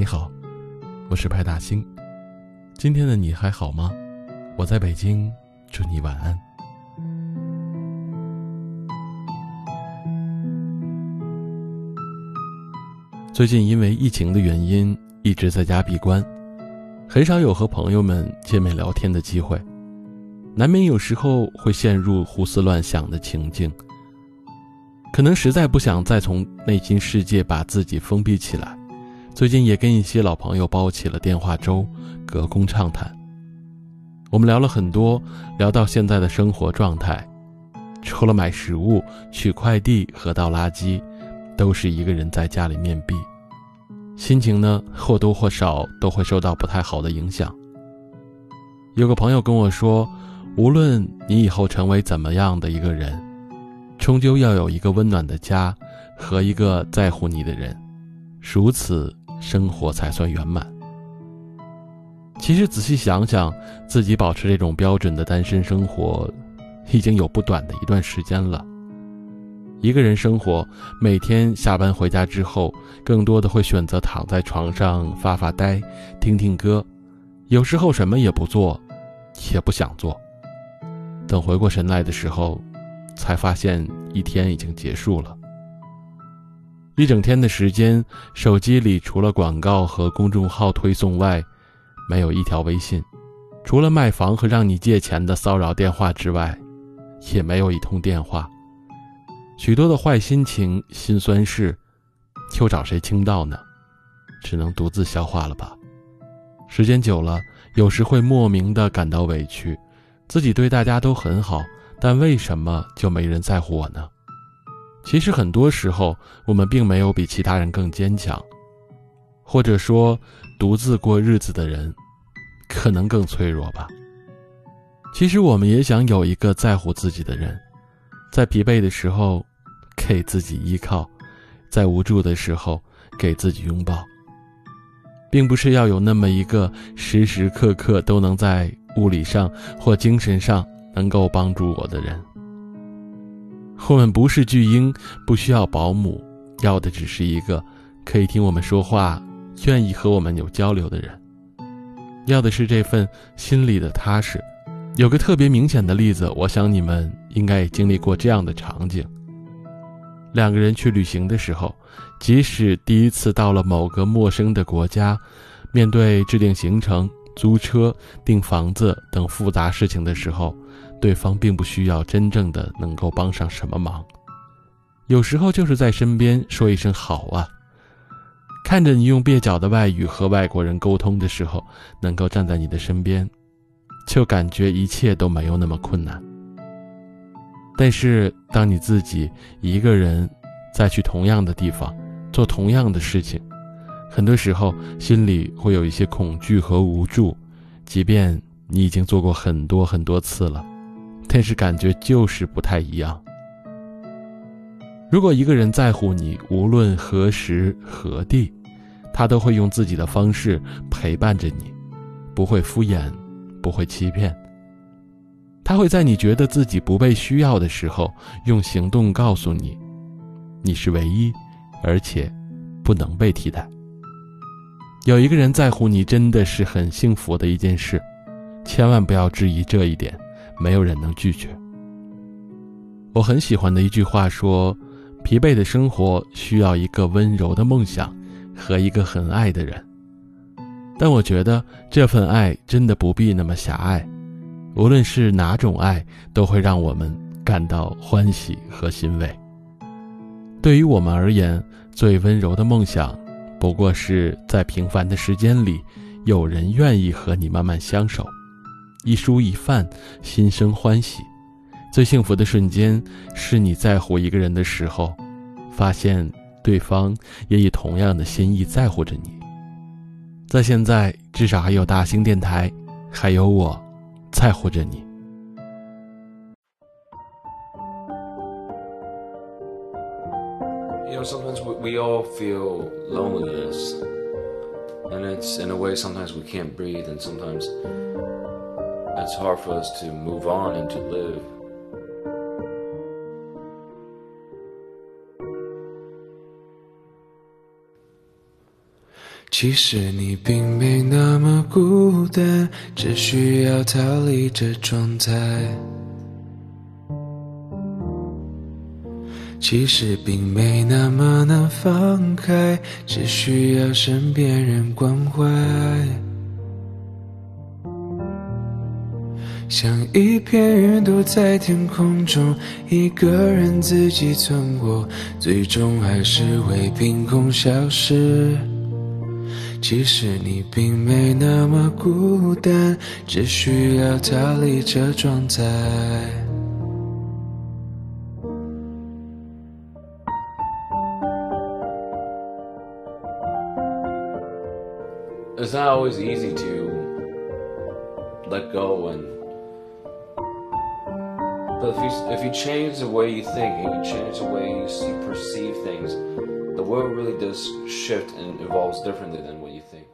[0.00, 0.32] 你好，
[1.10, 1.86] 我是派大星。
[2.72, 3.92] 今天的你还好吗？
[4.56, 5.30] 我在北京，
[5.70, 6.34] 祝你晚安。
[13.34, 16.24] 最近因为疫情的原因，一直在家闭关，
[17.06, 19.60] 很少有和朋友们见面聊天的机会，
[20.56, 23.70] 难免有时候会陷入胡思乱想的情境。
[25.12, 28.74] 可能实在不想再从内心世界把自己封闭起来，
[29.40, 31.86] 最近也跟一些老朋友煲起了电话粥，
[32.26, 33.10] 隔空畅谈。
[34.30, 35.18] 我们聊了很多，
[35.58, 37.26] 聊到现在的生活状态，
[38.02, 41.02] 除了买食物、取快递和倒垃圾，
[41.56, 43.14] 都是一个人在家里面壁，
[44.14, 47.50] 心情呢或多或少都会受到不太好的影响。
[48.94, 50.06] 有个朋友跟我说，
[50.58, 53.18] 无论你以后成为怎么样的一个人。
[53.96, 55.74] 终究要有一个温暖的家，
[56.18, 57.74] 和一个在乎你的人，
[58.38, 59.10] 如此
[59.40, 60.64] 生活才算圆满。
[62.38, 63.52] 其实仔细想想，
[63.88, 66.32] 自己保持这种标准的单身生活，
[66.92, 68.64] 已经有不短的一段时间了。
[69.80, 70.66] 一个人生活，
[71.00, 72.72] 每天下班回家之后，
[73.04, 75.80] 更多的会选择躺在床上发发呆，
[76.20, 76.84] 听听歌，
[77.48, 78.80] 有时候什么也不做，
[79.52, 80.18] 也不想做。
[81.26, 82.60] 等回过神来的时候。
[83.16, 85.36] 才发现一天已经结束了。
[87.00, 91.42] 一整天的时间，手机里除了广告和公众号推送外，
[92.10, 93.00] 没有一条微信；
[93.64, 96.54] 除了卖房和让你借钱的骚扰电话之外，
[97.32, 98.46] 也没有一通电话。
[99.56, 101.74] 许多的坏心情、心酸事，
[102.60, 103.58] 又找谁倾倒呢？
[104.44, 105.72] 只能独自消化了吧。
[106.68, 107.40] 时间久了，
[107.76, 109.74] 有时会莫名的感到委屈，
[110.28, 111.62] 自己对大家都很好。
[111.98, 114.06] 但为什么就没人在乎我呢？
[115.04, 118.40] 其实很多时候，我们并没有比其他人更坚强，
[119.42, 120.18] 或者说，
[120.58, 121.92] 独自过日子的人，
[122.68, 123.88] 可能更脆弱吧。
[125.14, 127.58] 其实我们也想有一个在乎自己的人，
[128.32, 129.44] 在疲惫的时候，
[129.96, 131.04] 给自己依靠；
[131.70, 132.80] 在无助的时候，
[133.18, 134.04] 给自己拥抱。
[135.30, 140.66] 并不是要有那么一个时时刻刻都能在物理上或精神上。
[140.92, 142.20] 能够帮助我的人，
[143.88, 144.94] 我们不是巨婴，
[145.26, 146.22] 不需要保姆，
[146.62, 147.62] 要的只是一个
[148.04, 149.20] 可以听我们说话、
[149.66, 151.10] 愿意和我们有交流的人。
[152.26, 154.40] 要的是这份心里的踏实。
[154.96, 159.04] 有个特别明显的例子，我想你们应该也经历过这样的场景：
[160.34, 161.74] 两个人去旅行的时候，
[162.20, 165.18] 即使第一次到了某个陌生的国家，
[165.72, 167.10] 面对制定行程。
[167.36, 170.54] 租车、订房子等复杂事情的时候，
[171.00, 174.04] 对方并不需要真正的能够帮上什么忙，
[175.06, 177.48] 有时候就是在身边说一声好啊，
[178.64, 181.64] 看着你用蹩脚的外语和外国人沟通的时候，
[182.00, 183.28] 能够站在你的身边，
[184.06, 186.22] 就感觉一切都没有那么困难。
[187.78, 189.30] 但是当你自己
[189.62, 190.28] 一个人
[190.74, 191.94] 再去同样的地方
[192.30, 193.40] 做同样的事情，
[194.10, 197.36] 很多时候心里会有一些恐惧和无助，
[197.86, 200.64] 即便你已经做过很多很多次了，
[201.28, 203.18] 但是感觉就是不太一样。
[205.10, 208.52] 如果一个人在乎你，无论何时何地，
[209.12, 210.60] 他都会用自己的方式
[210.90, 211.72] 陪伴着你，
[212.34, 213.10] 不会敷衍，
[213.62, 214.36] 不会欺骗。
[215.64, 218.12] 他会在你觉得自己不被需要的时候，
[218.46, 219.78] 用行动告诉你，
[220.62, 221.32] 你是唯一，
[221.82, 222.32] 而且
[222.82, 223.68] 不能被替代。
[225.06, 227.98] 有一个人在乎你，真的是很幸福的一件事，
[228.66, 230.14] 千万不要质疑这一点，
[230.58, 231.48] 没有人能拒绝。
[233.14, 234.76] 我很喜欢的一句话说
[235.24, 238.14] ：“疲惫的生活需要一个温柔的梦想
[238.54, 239.82] 和一个很爱的人。”
[240.98, 244.06] 但我觉得这份爱真的不必那么狭隘，
[244.74, 246.04] 无论是哪种爱，
[246.34, 247.10] 都会让我们
[247.42, 249.34] 感到欢喜和欣慰。
[250.60, 251.60] 对于我们而言，
[251.90, 253.18] 最温柔的梦想。
[253.60, 255.78] 不过是在平凡的时间里，
[256.24, 258.26] 有人愿意和你慢慢相守，
[259.04, 259.86] 一蔬一饭，
[260.22, 261.22] 心生欢喜。
[261.92, 263.02] 最幸福的瞬间，
[263.34, 265.14] 是你在乎一个人的时候，
[265.70, 266.26] 发现
[266.64, 267.14] 对方
[267.48, 269.30] 也以同样的心意在乎着你。
[270.48, 272.72] 在现在，至少还有大兴电台，
[273.10, 273.78] 还有我，
[274.32, 275.04] 在乎着你。
[281.10, 283.94] You know, sometimes we all feel loneliness.
[285.10, 287.66] And it's in a way sometimes we can't breathe, and sometimes
[289.18, 291.42] it's hard for us to move on and to live.
[309.60, 315.44] 其实并没那么难放开，只需要身边人关怀。
[319.68, 322.56] 像一片云朵在天空中，
[322.88, 325.08] 一个人自己存活，
[325.38, 328.56] 最终还是会凭空消失。
[329.80, 336.49] 其实你并没那么孤单，只需要逃离这状态。
[345.69, 346.73] It's not always easy to
[348.47, 349.23] let go and
[351.81, 354.69] but if you if you change the way you think and you change the way
[354.69, 356.13] you see perceive things
[356.75, 360.05] the world really does shift and evolves differently than what you think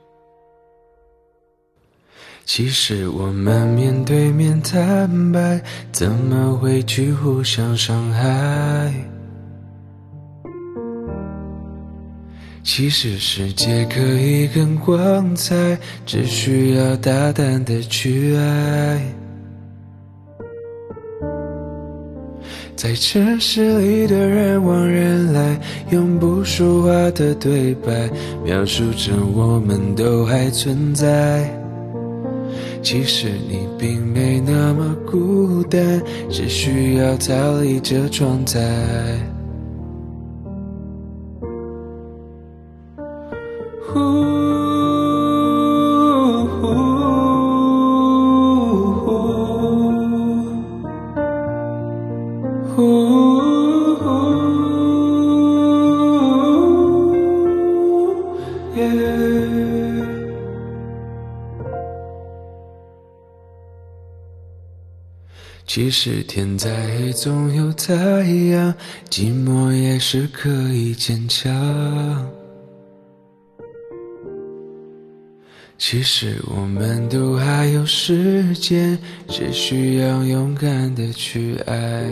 [2.46, 5.62] 其实我们面对面坦白，
[5.92, 8.92] 怎么会去互相伤害？
[12.67, 19.01] 其实世界可以更光彩，只需要大胆的去爱。
[22.75, 25.59] 在城市里的人往人来，
[25.91, 28.11] 用不说话的对白，
[28.45, 31.49] 描述着我们都还存在。
[32.83, 38.61] 其实你并没那么孤单，只需要逃离这状态。
[65.67, 68.73] 其实天再黑总有太阳，
[69.11, 71.53] 寂寞也是可以坚强。
[75.77, 78.99] 其实我们都还有时间，
[79.29, 82.09] 只需要勇敢的去爱。